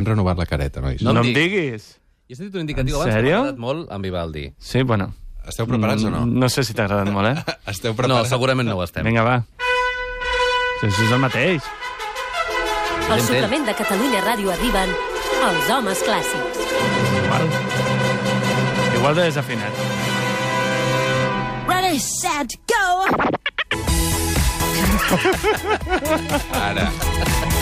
[0.00, 1.02] Hem renovat la careta, nois.
[1.04, 1.90] No No, em em diguis.
[2.30, 4.46] Jo he sentit un indicatiu abans que m'ha agradat molt amb Vivaldi.
[4.58, 5.10] Sí, bueno.
[5.50, 6.24] Esteu preparats o no?
[6.26, 7.56] No sé si t'ha agradat molt, eh?
[7.72, 8.28] Esteu No, preparats?
[8.30, 9.04] segurament no ho estem.
[9.04, 9.38] Vinga, va.
[10.80, 11.60] Sí, és el mateix.
[13.10, 14.92] Al suplement de Catalunya Ràdio arriben
[15.50, 16.60] els homes clàssics.
[17.24, 17.48] Igual.
[19.00, 19.72] Igual de desafinat.
[21.68, 22.69] Ready, set, go!
[26.60, 26.90] Ara.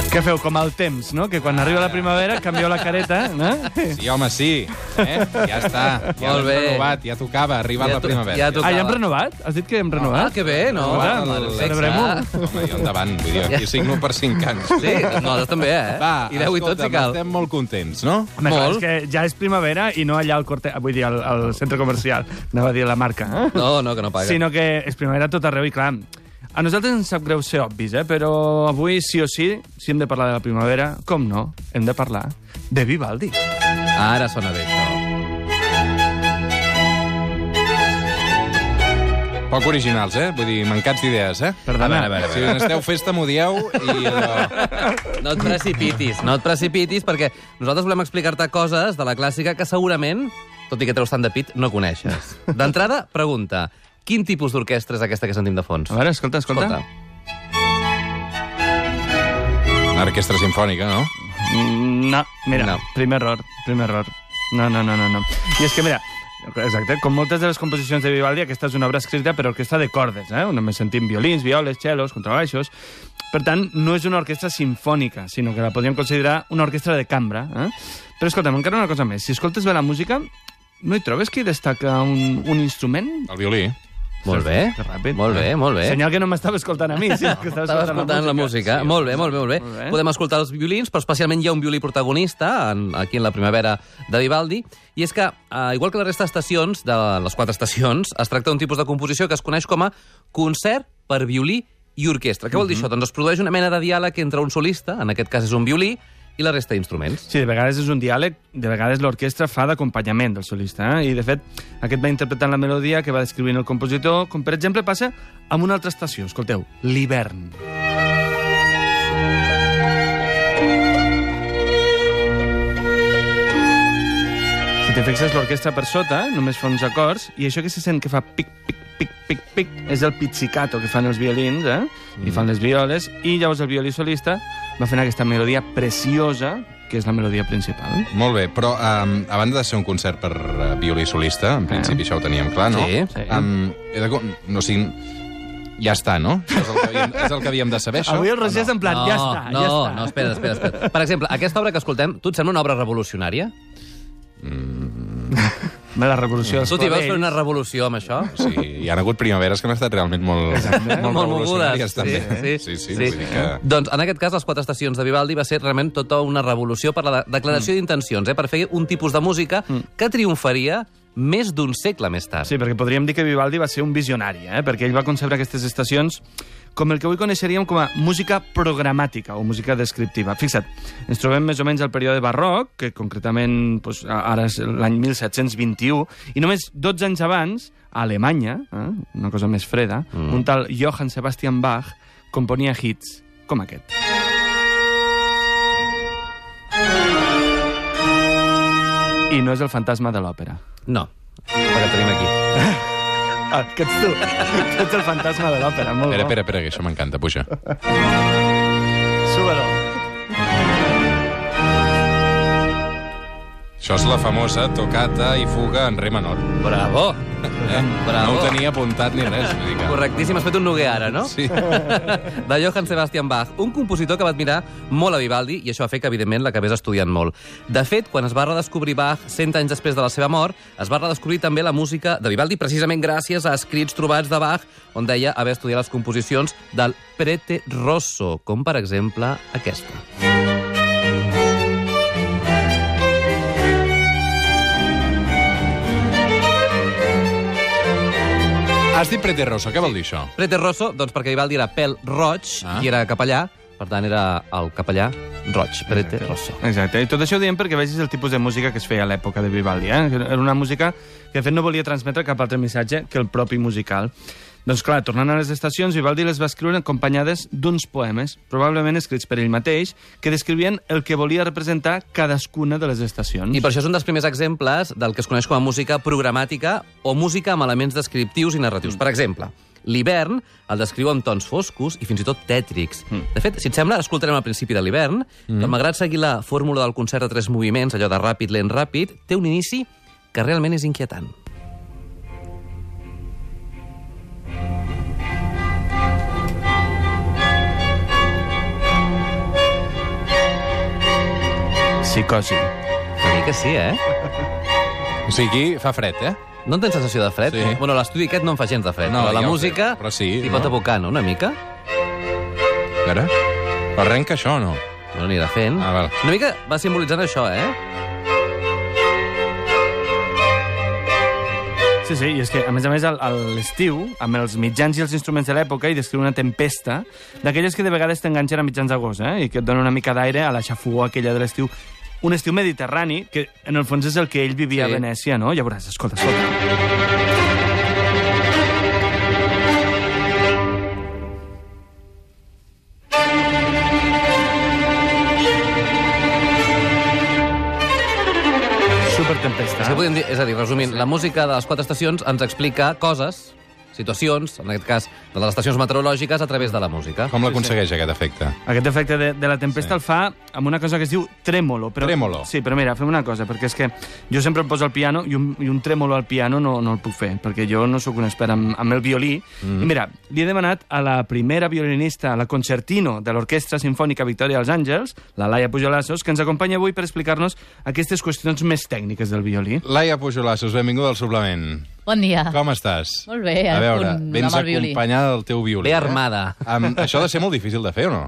[0.09, 1.27] Què feu, com el temps, no?
[1.29, 3.51] Que quan arriba la primavera canvieu la careta, no?
[3.77, 4.67] Sí, home, sí.
[4.97, 5.19] Eh?
[5.35, 5.83] Ja està.
[6.17, 6.55] Ja Molt bé.
[6.63, 8.37] renovat, ja tocava, arriba Ja la primavera.
[8.39, 8.73] ja Ah, tocava.
[8.73, 9.35] ja hem renovat?
[9.45, 10.27] Has dit que hem renovat?
[10.27, 10.87] Ah, que bé, no?
[11.05, 12.07] El- celebrem-ho.
[12.41, 14.67] Home, jo endavant, vull dir, aquí signo per 5 anys.
[14.81, 15.99] Sí, nosaltres també, eh?
[16.01, 17.13] Va, I 10 i tot, si cal.
[17.13, 18.27] estem molt contents, no?
[18.39, 18.83] Home, clar, Molt.
[18.83, 20.73] és que ja és primavera i no allà al corte...
[20.81, 22.25] Vull dir, al, al centre comercial.
[22.55, 23.29] Anava a dir la marca.
[23.45, 23.51] Eh?
[23.55, 24.27] No, no, que no paga.
[24.33, 25.93] Sinó que és primavera tot arreu i, clar,
[26.53, 28.05] a nosaltres ens sap greu ser obvis, eh?
[28.09, 28.33] però
[28.69, 31.95] avui, sí o sí, si hem de parlar de la primavera, com no, hem de
[31.95, 32.27] parlar
[32.71, 33.33] de Vivaldi.
[33.99, 34.99] Ara sona bé, això.
[39.49, 40.27] Poc originals, eh?
[40.37, 41.55] Vull dir, mancats d'idees, eh?
[41.65, 42.03] Perdona.
[42.05, 44.45] A veure, a veure, Si n'esteu festa, m'ho dieu i allò...
[45.25, 49.67] No et precipitis, no et precipitis, perquè nosaltres volem explicar-te coses de la clàssica que
[49.67, 50.27] segurament,
[50.69, 52.35] tot i que treus tant de pit, no coneixes.
[52.61, 53.71] D'entrada, pregunta,
[54.09, 55.91] quin tipus d'orquestra és aquesta que sentim de fons?
[55.93, 56.65] A veure, escolta, escolta.
[56.65, 56.87] Escolta.
[59.93, 61.03] Una orquestra sinfònica, no?
[61.55, 62.79] Mm, No, mira, No.
[62.95, 64.07] primer error, primer error.
[64.53, 65.21] No, no, no, no, no.
[65.61, 66.01] I és que, mira,
[66.57, 69.77] exacte, com moltes de les composicions de Vivaldi, aquesta és una obra escrita per orquestra
[69.79, 70.45] de cordes, eh?
[70.49, 72.71] on només sentim violins, violes, cellos, contrabaixos...
[73.29, 77.05] Per tant, no és una orquestra sinfònica, sinó que la podríem considerar una orquestra de
[77.05, 77.43] cambra.
[77.45, 77.67] Eh?
[78.19, 79.21] Però escolta'm, encara una cosa més.
[79.27, 80.17] Si escoltes bé la música,
[80.81, 83.11] no hi trobes que hi destaca un, un instrument?
[83.29, 83.67] El violí.
[84.29, 85.17] Molt bé, ràpid.
[85.19, 85.87] molt bé, molt bé.
[85.89, 88.79] Senyal que no m'estava escoltant a mi, sinó que estava escoltant, escoltant la música.
[88.81, 88.87] Sí.
[88.87, 89.61] Molt bé, molt bé, molt bé.
[89.65, 89.89] Molt bé.
[89.95, 93.33] Podem escoltar els violins, però especialment hi ha un violí protagonista en, aquí en la
[93.33, 94.63] primavera de Vivaldi,
[94.95, 98.51] i és que, eh, igual que la resta d'estacions, de les quatre estacions, es tracta
[98.51, 99.93] d'un tipus de composició que es coneix com a
[100.33, 101.63] concert per violí
[101.99, 102.51] i orquestra.
[102.51, 102.89] Què vol dir això?
[102.91, 105.65] Doncs es produeix una mena de diàleg entre un solista, en aquest cas és un
[105.67, 105.97] violí,
[106.39, 107.27] i la resta d'instruments.
[107.33, 111.11] Sí, de vegades és un diàleg, de vegades l'orquestra fa d'acompanyament del solista, eh?
[111.11, 111.43] i de fet
[111.83, 115.11] aquest va interpretant la melodia que va descrivint el compositor, com per exemple passa
[115.51, 117.51] amb una altra estació, escolteu, l'hivern.
[124.87, 127.99] Si te fixes, l'orquestra per sota només fa uns acords, i això que se sent
[127.99, 131.83] que fa pic, pic, pic, pic, pic, és el pizzicato que fan els violins, eh?
[132.27, 134.39] I fan les violes, i llavors el violí solista
[134.81, 138.05] va fent aquesta melodia preciosa, que és la melodia principal.
[138.17, 141.69] Molt bé, però um, a banda de ser un concert per uh, violí solista, en
[141.69, 142.87] principi això ho teníem clar, no?
[142.89, 143.27] Sí, sí.
[143.29, 144.09] Um, he de,
[144.49, 144.89] no, o sigui,
[145.85, 146.41] ja està, no?
[146.49, 148.17] És el que havíem, és el que havíem de saber, això?
[148.17, 149.95] Avui el Roger és en plan, no, ja està, no, ja està.
[149.99, 150.93] no, espera, espera, espera.
[150.97, 153.51] Per exemple, aquesta obra que escoltem, tu et sembla una obra revolucionària?
[155.99, 158.21] Me la revolució dels Tu t'hi veus fer una revolució amb això?
[158.39, 158.53] Sí,
[158.85, 161.97] hi ha hagut primaveres que han estat realment molt, molt, Molt revolucionàries, mogudes.
[161.99, 162.59] també.
[162.59, 162.95] Sí, sí, sí, sí.
[162.95, 163.47] vull dir que...
[163.75, 166.93] Doncs en aquest cas, les quatre estacions de Vivaldi va ser realment tota una revolució
[166.95, 167.81] per la de- declaració Mm.
[167.83, 169.65] d'intencions, eh, per fer un tipus de música
[169.97, 170.85] que triomfaria
[171.19, 172.47] més d'un segle més tard.
[172.47, 174.63] Sí, perquè podríem dir que Vivaldi va ser un visionari, eh?
[174.63, 176.23] perquè ell va concebre aquestes estacions
[176.79, 180.37] com el que avui coneixeríem com a música programàtica o música descriptiva.
[180.39, 180.67] Fixa't,
[181.11, 186.05] ens trobem més o menys al període barroc, que concretament doncs, ara és l'any 1721,
[186.39, 188.91] i només 12 anys abans, a Alemanya, eh?
[189.19, 190.29] una cosa més freda, mm.
[190.37, 191.91] un tal Johann Sebastian Bach
[192.31, 193.97] componia hits com aquest.
[199.35, 200.55] I no és el fantasma de l'òpera.
[200.87, 201.09] No,
[201.51, 202.95] el tenim aquí.
[203.51, 204.11] Ah, que ets tu.
[204.13, 206.29] Tu ets el fantasma de l'òpera, molt Espera, bo.
[206.29, 207.47] espera, espera, que això m'encanta, puja.
[213.89, 216.37] Això és la famosa tocata i fuga en re menor.
[216.61, 217.07] Bravo!
[217.41, 217.79] Eh?
[218.09, 218.35] Bravo.
[218.35, 219.47] No ho tenia apuntat ni res.
[219.55, 219.87] Vull dir que...
[219.89, 221.23] Correctíssim, has fet un Noguer ara, no?
[221.25, 221.47] Sí.
[222.51, 224.59] de Johann Sebastian Bach, un compositor que va admirar
[224.91, 227.33] molt a Vivaldi i això va fer que, evidentment, l'acabés estudiant molt.
[227.65, 230.93] De fet, quan es va redescobrir Bach 100 anys després de la seva mort, es
[230.93, 235.09] va redescobrir també la música de Vivaldi precisament gràcies a escrits trobats de Bach on
[235.09, 240.48] deia haver estudiat les composicions del Prete Rosso, com per exemple aquesta.
[248.99, 250.25] Has dit Prete Rosso, què vol dir això?
[250.35, 252.81] Prete Rosso, doncs perquè Vivaldi era pèl roig Ah.
[252.83, 253.45] i era capellà,
[253.79, 255.13] per tant era el capellà
[255.55, 256.57] roig, Prete Rosso.
[256.67, 259.05] Exacte, i tot això ho diem perquè vegis el tipus de música que es feia
[259.05, 259.87] a l'època de Vivaldi.
[259.87, 260.11] Eh?
[260.19, 260.93] Era una música
[261.33, 264.11] que, de fet, no volia transmetre cap altre missatge que el propi musical.
[264.69, 269.25] Doncs clar, tornant a les estacions, Vivaldi les va escriure acompanyades d'uns poemes, probablement escrits
[269.25, 273.57] per ell mateix, que descrivien el que volia representar cadascuna de les estacions.
[273.57, 275.97] I per això és un dels primers exemples del que es coneix com a música
[276.05, 279.01] programàtica o música amb elements descriptius i narratius.
[279.01, 279.49] Per exemple,
[279.89, 283.07] l'hivern el descriu amb tons foscos i fins i tot tètrics.
[283.09, 286.85] De fet, si et sembla, escoltarem al principi de l'hivern, que malgrat seguir la fórmula
[286.85, 289.87] del concert de tres moviments, allò de ràpid, lent, ràpid, té un inici
[290.29, 291.33] que realment és inquietant.
[302.19, 302.55] Psicosi.
[302.55, 303.95] Una mica sí, eh?
[305.29, 306.33] O sigui, fa fred, eh?
[306.67, 307.55] No en tens sensació de fred?
[307.55, 307.77] Sí.
[307.79, 309.69] Bueno, l'estudi aquest no em fa gens de fred, No, però la ja ho sé,
[309.69, 310.57] música però sí, t'hi no?
[310.57, 311.53] pot abocar, no?, una mica?
[311.55, 313.29] A veure...
[313.95, 314.73] Però arrenca això o no?
[315.15, 315.79] No anirà fent.
[315.83, 316.11] Ah, val.
[316.25, 317.69] Una mica va simbolitzant això, eh?
[322.09, 324.97] Sí, sí, i és que, a més a més, al- a l'estiu, amb els mitjans
[324.99, 327.03] i els instruments de l'època, hi descriu una tempesta,
[327.45, 329.45] d'aquelles que de vegades t'enganxen a mitjans d'agost, eh?
[329.45, 331.69] i que et donen una mica d'aire a la xafogó aquella de l'estiu.
[332.21, 334.93] Un estiu mediterrani, que en el fons és el que ell vivia Sí.
[334.93, 335.55] a Venècia, no?
[335.55, 337.59] Ja veuràs, escolta, escolta.
[349.17, 349.83] Supertempesta.
[349.83, 352.43] És, que podem dir, és a dir, resumint, la música de les quatre estacions ens
[352.45, 353.49] explica coses,
[353.99, 357.29] situacions, en aquest cas de les estacions meteorològiques, a través de la música.
[357.33, 358.49] Com l'aconsegueix, aquest efecte?
[358.67, 359.89] Aquest efecte de, de la tempesta Sí.
[359.89, 359.95] sí.
[359.95, 361.91] el fa amb una cosa que es diu trèmolo.
[361.95, 362.43] Però, Trèmolo.
[362.47, 363.89] Sí, però mira, fem una cosa, perquè és que
[364.31, 366.93] jo sempre em poso al piano i un, i un trèmolo al piano no, no
[366.97, 369.37] el puc fer, perquè jo no sóc un expert amb, amb el violí.
[369.63, 369.83] Mm.
[369.83, 374.59] I mira, li he demanat a la primera violinista, la concertino de l'Orquestra Sinfònica Victòria
[374.61, 377.57] dels Àngels, la Laia Pujolassos, que ens acompanya avui per explicar-nos
[377.89, 379.81] aquestes qüestions més tècniques del violí.
[379.85, 381.81] Laia Pujolassos, benvinguda al suplement.
[382.09, 382.47] Bon dia.
[382.55, 383.11] Com estàs?
[383.29, 385.91] Molt bé, A veure, vens acompanyada del teu violí.
[385.91, 385.99] Bé eh?
[385.99, 386.55] armada.
[386.65, 388.23] Amb, això ha de ser molt difícil de fer, o no?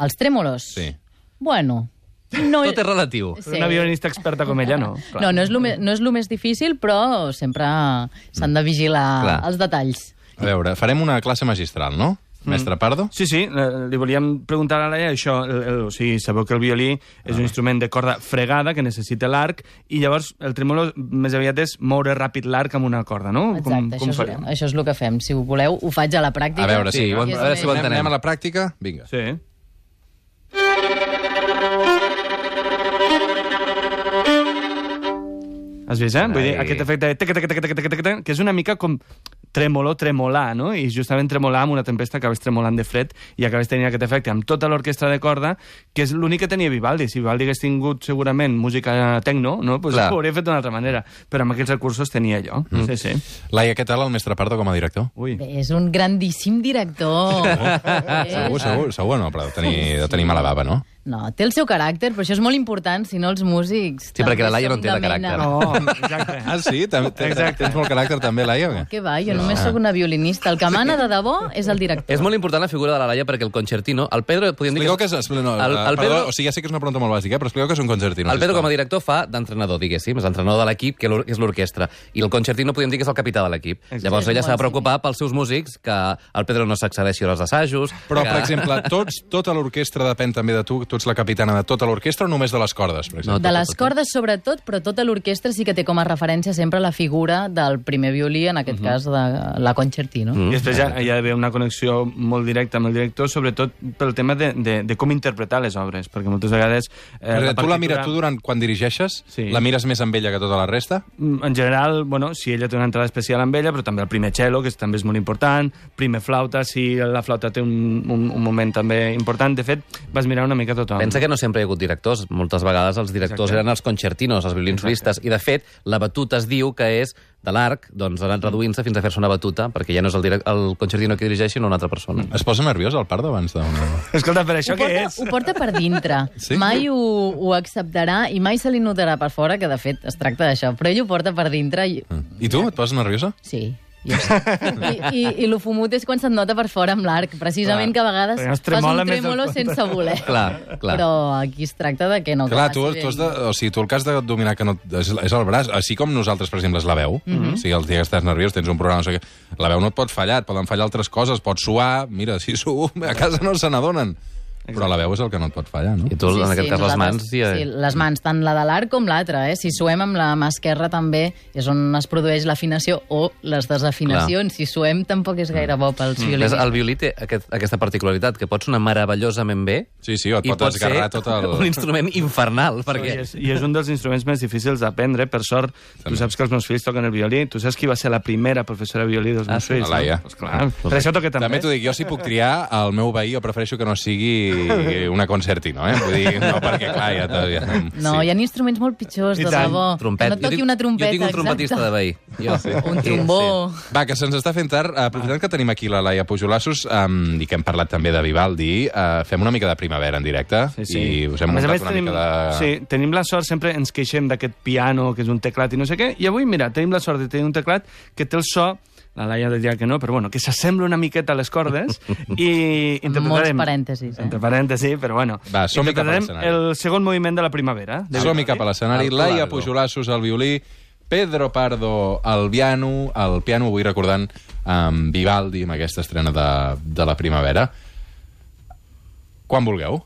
[0.00, 0.68] Els trèmolos?
[0.76, 0.92] Sí.
[1.42, 1.88] Bueno,
[2.38, 2.62] no...
[2.68, 3.32] Tot és relatiu.
[3.42, 4.92] Però una violinista experta com ella, no.
[5.10, 5.24] Clar.
[5.24, 7.66] No, no és, me- no és el més difícil, però sempre
[8.36, 9.38] s'han de vigilar Clar.
[9.50, 10.04] els detalls.
[10.38, 12.14] A veure, farem una classe magistral, no?
[12.48, 13.08] Mestre Pardo?
[13.12, 16.46] Sí, sí, eh, li volíem preguntar a la Laia això, el, el, o sigui, sabeu
[16.48, 20.56] que el violí és un instrument de corda fregada que necessita l'arc i llavors el
[20.56, 23.50] tremolo més aviat és moure ràpid l'arc amb una corda, no?
[23.58, 24.46] Exacte, com, com això, farem?
[24.46, 25.20] és, això és el que fem.
[25.20, 26.64] Si ho voleu, ho faig a la pràctica.
[26.64, 28.00] A veure, sí, és a veure si ho entenem.
[28.00, 28.70] Anem a la pràctica?
[28.80, 29.08] Vinga.
[29.10, 29.26] Sí.
[35.90, 36.28] Has vist, eh?
[36.30, 38.76] Vull dir, aquest efecte de teca, teca, teca, teca, teca, teca, que és una mica
[38.78, 38.94] com
[39.50, 40.68] tremolo, tremolar, no?
[40.70, 43.10] I justament tremolar amb una tempesta acabes tremolant de fred
[43.40, 45.56] i acabes tenint aquest efecte amb tota l'orquestra de corda,
[45.90, 47.08] que és l'únic que tenia Vivaldi.
[47.10, 48.94] Si Vivaldi hagués tingut segurament música
[49.26, 49.80] tecno, no?
[49.82, 50.12] Pues Clar.
[50.12, 51.02] ho hauria fet d'una altra manera.
[51.26, 52.62] Però amb aquests recursos tenia allò.
[52.70, 52.86] Mm.
[52.86, 53.42] Sí, sí.
[53.50, 55.10] Laia, què tal el mestre Pardo com a director?
[55.18, 55.34] Ui.
[55.40, 57.50] Bé, és un grandíssim director.
[58.30, 60.80] Segur, segur, segur, no, però de tenir, de tenir mala bava, no?
[61.08, 64.10] No, té el seu caràcter, però això és molt important, si no els músics...
[64.12, 65.32] Sí, perquè la Laia no té de caràcter.
[65.40, 65.60] No,
[65.94, 66.34] exacte.
[66.44, 66.82] Ah, sí?
[66.92, 67.62] També, Exacte.
[67.62, 69.00] Tens molt caràcter també, Laia, què?
[69.00, 70.52] Va, jo només sóc una violinista.
[70.52, 72.04] El que mana de debò és el director.
[72.12, 74.10] És molt important la figura de la Laia perquè el concertino...
[74.12, 75.30] El Pedro, podríem dir que és...
[75.30, 77.16] No, El, el, el, perdó, Pedro, o sigui, ja sé que és una pregunta molt
[77.16, 78.32] bàsica, eh, però expliqueu que és un concertino.
[78.34, 81.88] el Pedro com a director fa d'entrenador, diguéssim, és l'entrenador de l'equip, que és l'orquestra.
[82.12, 83.80] I el concertino podríem dir que és el capità de l'equip.
[84.04, 87.40] Llavors ella s'ha de preocupar pels seus músics, que el Pedro no s'accedeixi a hores
[87.40, 87.96] d'assajos...
[88.10, 88.34] Però, que...
[88.34, 90.82] per exemple, tots, tota l'orquestra depèn també de tu?
[90.90, 93.36] Tu ets la capitana de tota l'orquestra o només de les cordes, per exemple?
[93.36, 96.80] No, De les cordes, sobretot, però tota l'orquestra sí que té com a referència sempre
[96.82, 99.22] la figura del primer violí, en aquest cas de
[99.62, 100.34] la concertino.
[100.48, 104.14] I després ja, hi ha d'haver una connexió molt directa amb el director, sobretot pel
[104.18, 106.90] tema de, de, de com interpretar les obres, perquè moltes vegades...
[107.20, 109.46] Eh, Perquè tu la mires, partitura- tu durant, quan dirigeixes, Sí.
[109.54, 111.04] la mires més amb ella que tota la resta?
[111.18, 114.08] Mm, En general, bueno, si ella té una entrada especial amb ella, però també el
[114.08, 118.26] primer cello, que també és molt important, primer flauta, si la flauta té un, un,
[118.34, 119.54] un moment també important.
[119.56, 119.80] De fet,
[120.12, 120.98] vas mirar una mica tothom.
[121.02, 122.26] Pensa que no sempre hi ha hagut directors.
[122.30, 123.60] Moltes vegades els directors Exacte.
[123.60, 125.20] eren els concertinos, els violins solistes.
[125.22, 128.82] I, de fet, la batuta es diu que és de l'arc, doncs ha anat reduint-se
[128.84, 131.54] fins a fer-se una batuta, perquè ja no és el, direct, el concertino que dirigeix,
[131.54, 132.26] sinó una altra persona.
[132.36, 133.86] Es posa nerviós el Pardo abans d'una...
[134.18, 135.18] Escolta, per això Ho què porta, és?
[135.20, 136.18] ho porta per dintre.
[136.36, 136.58] Sí?
[136.60, 136.98] Mai ho,
[137.32, 140.74] ho acceptarà i mai se li notarà per fora, que de fet es tracta d'això.
[140.76, 142.02] Però ell ho porta per dintre i...
[142.40, 143.32] I tu, et poses nerviosa?
[143.40, 143.70] Sí.
[144.04, 144.14] I,
[145.12, 147.96] i, I lo fumut és quan se't nota per fora amb l'arc, precisament Clar.
[147.96, 150.16] que a vegades fas un trèmolo sense voler.
[150.30, 150.96] Clar, clar.
[150.96, 153.84] Però aquí es tracta de que no Clar, tu, tu, has de, o sigui, tu
[153.84, 156.60] el que has de dominar que no, és, és el braç, així com nosaltres, per
[156.60, 157.20] exemple, és la veu.
[157.24, 157.54] Mm -hmm.
[157.54, 159.22] O sigui, el dia que estàs nerviós, tens un programa, no sé què,
[159.58, 162.56] la veu no et pot fallar, et poden fallar altres coses, pots suar, mira, si
[162.56, 164.16] suo, a casa no se n'adonen.
[164.76, 166.08] Però la veu és el que no et pot fallar, no?
[166.10, 167.26] I tu, en aquest cas, les mans...
[167.32, 167.52] Ja...
[167.56, 169.46] Sí, les mans, tant la de l'arc com l'altra.
[169.50, 169.56] Eh?
[169.60, 174.54] Si suem amb la mà esquerra també és on es produeix l'afinació o les desafinacions.
[174.56, 176.58] Si suem tampoc és gaire bo pels Ves, violinistes.
[176.60, 180.46] el violí té aquest, aquesta particularitat, que pot sonar meravellosament bé Sí, sí, o et
[180.46, 183.16] i pot pot tot el- un instrument infernal, I perquè...
[183.24, 185.74] és, I és un dels instruments més difícils d'aprendre, per sort.
[186.04, 187.44] Tu saps que els meus fills toquen el violí.
[187.50, 189.74] Tu saps qui va ser la primera professora de violí dels meus sí?
[189.74, 189.88] fills?
[189.88, 190.16] La Laia.
[190.16, 190.22] No?
[190.28, 191.46] Pues clar, per això toca també.
[191.46, 194.32] També t'ho dic, jo si puc triar el meu veí, jo prefereixo que no sigui
[195.16, 195.94] una concertino, eh?
[196.04, 197.26] Vull dir, no, perquè clar, ja...
[197.28, 197.62] te- ja
[198.00, 199.96] No, hi ha instruments molt pitjors, de debò.
[200.00, 200.26] Trompet.
[200.28, 201.84] Que no toqui tinc- una trompeta, Jo tinc un trompetista exacte.
[201.84, 202.46] de veí.
[202.46, 202.70] Jo, sí.
[202.90, 203.40] Un trombó.
[203.96, 204.96] Va, que se'ns està fent tard.
[204.98, 208.70] Aprofitant que tenim aquí la Laia Pujolassos um, i que hem parlat també de Vivaldi,
[208.88, 210.98] uh, fem una mica de primavera en directe Sí, sí.
[211.00, 212.58] i us hem A més a muntat una tenim, mica de...
[212.58, 215.86] sí, tenim la sort, sempre ens queixem d'aquest piano, que és un teclat i no
[215.88, 217.84] sé què, i avui, mira, tenim la sort de tenir un teclat
[218.16, 218.72] que té el so
[219.20, 222.00] la Laia diria que no, però bueno, que s'assembla una miqueta a les cordes
[222.36, 222.48] i
[223.04, 223.28] interpretarem...
[223.28, 224.22] Molts parèntesis, eh?
[224.24, 225.36] Entre parèntesis, però bueno.
[225.52, 226.48] Va, som-hi cap a l'escenari.
[226.48, 228.00] el segon moviment de la primavera.
[228.08, 228.46] de Som-hi Vivaldi.
[228.48, 229.10] cap a l'escenari.
[229.12, 229.48] Laia.
[229.50, 230.54] Pujolassos al violí,
[231.10, 234.28] Pedro Pardo al piano, el piano avui recordant
[234.64, 236.48] amb Vivaldi, amb aquesta estrena de,
[236.80, 237.66] de la primavera.
[239.50, 239.98] Quan vulgueu.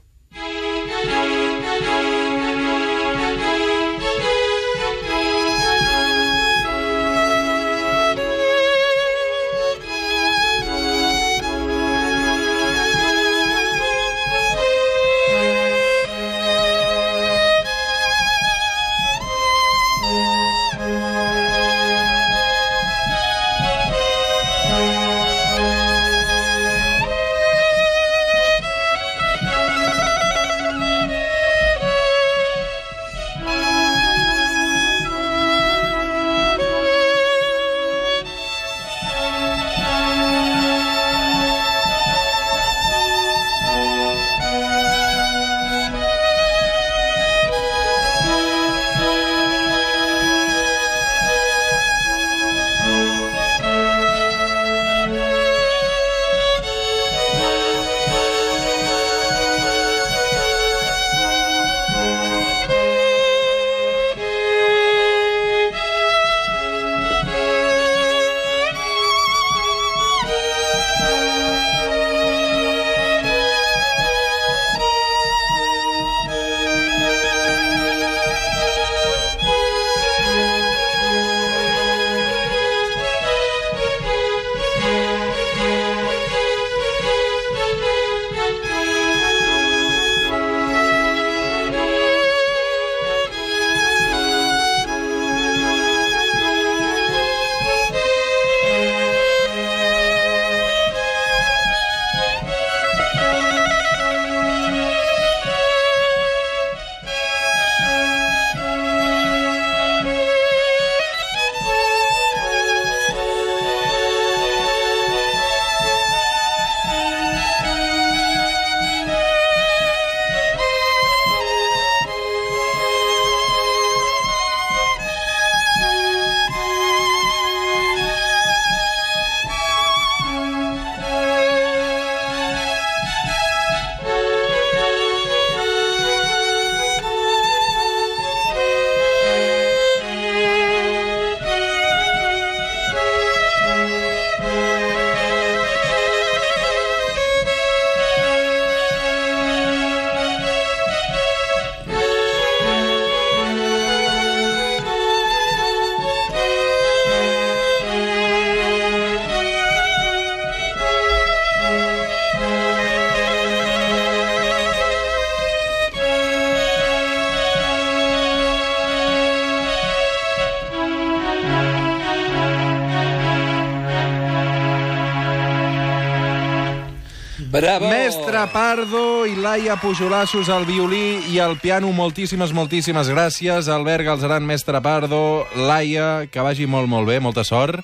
[177.54, 177.86] Bravo!
[177.86, 181.92] Mestre Pardo i Laia Pujolassos al violí i al piano.
[181.94, 183.68] Moltíssimes, moltíssimes gràcies.
[183.70, 185.46] Albert Galzeran, Mestre Pardo.
[185.54, 187.20] Laia, que vagi molt, molt bé.
[187.22, 187.78] Molta sort.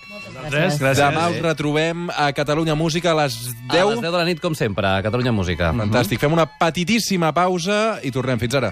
[0.51, 0.99] Res, gràcies.
[0.99, 3.39] Demà us retrobem a Catalunya Música a les
[3.71, 3.79] 10.
[3.79, 5.71] A les 10 de la nit, com sempre, a Catalunya Música.
[5.71, 6.19] Fantàstic.
[6.19, 8.43] Fem una petitíssima pausa i tornem.
[8.43, 8.69] Fins ara.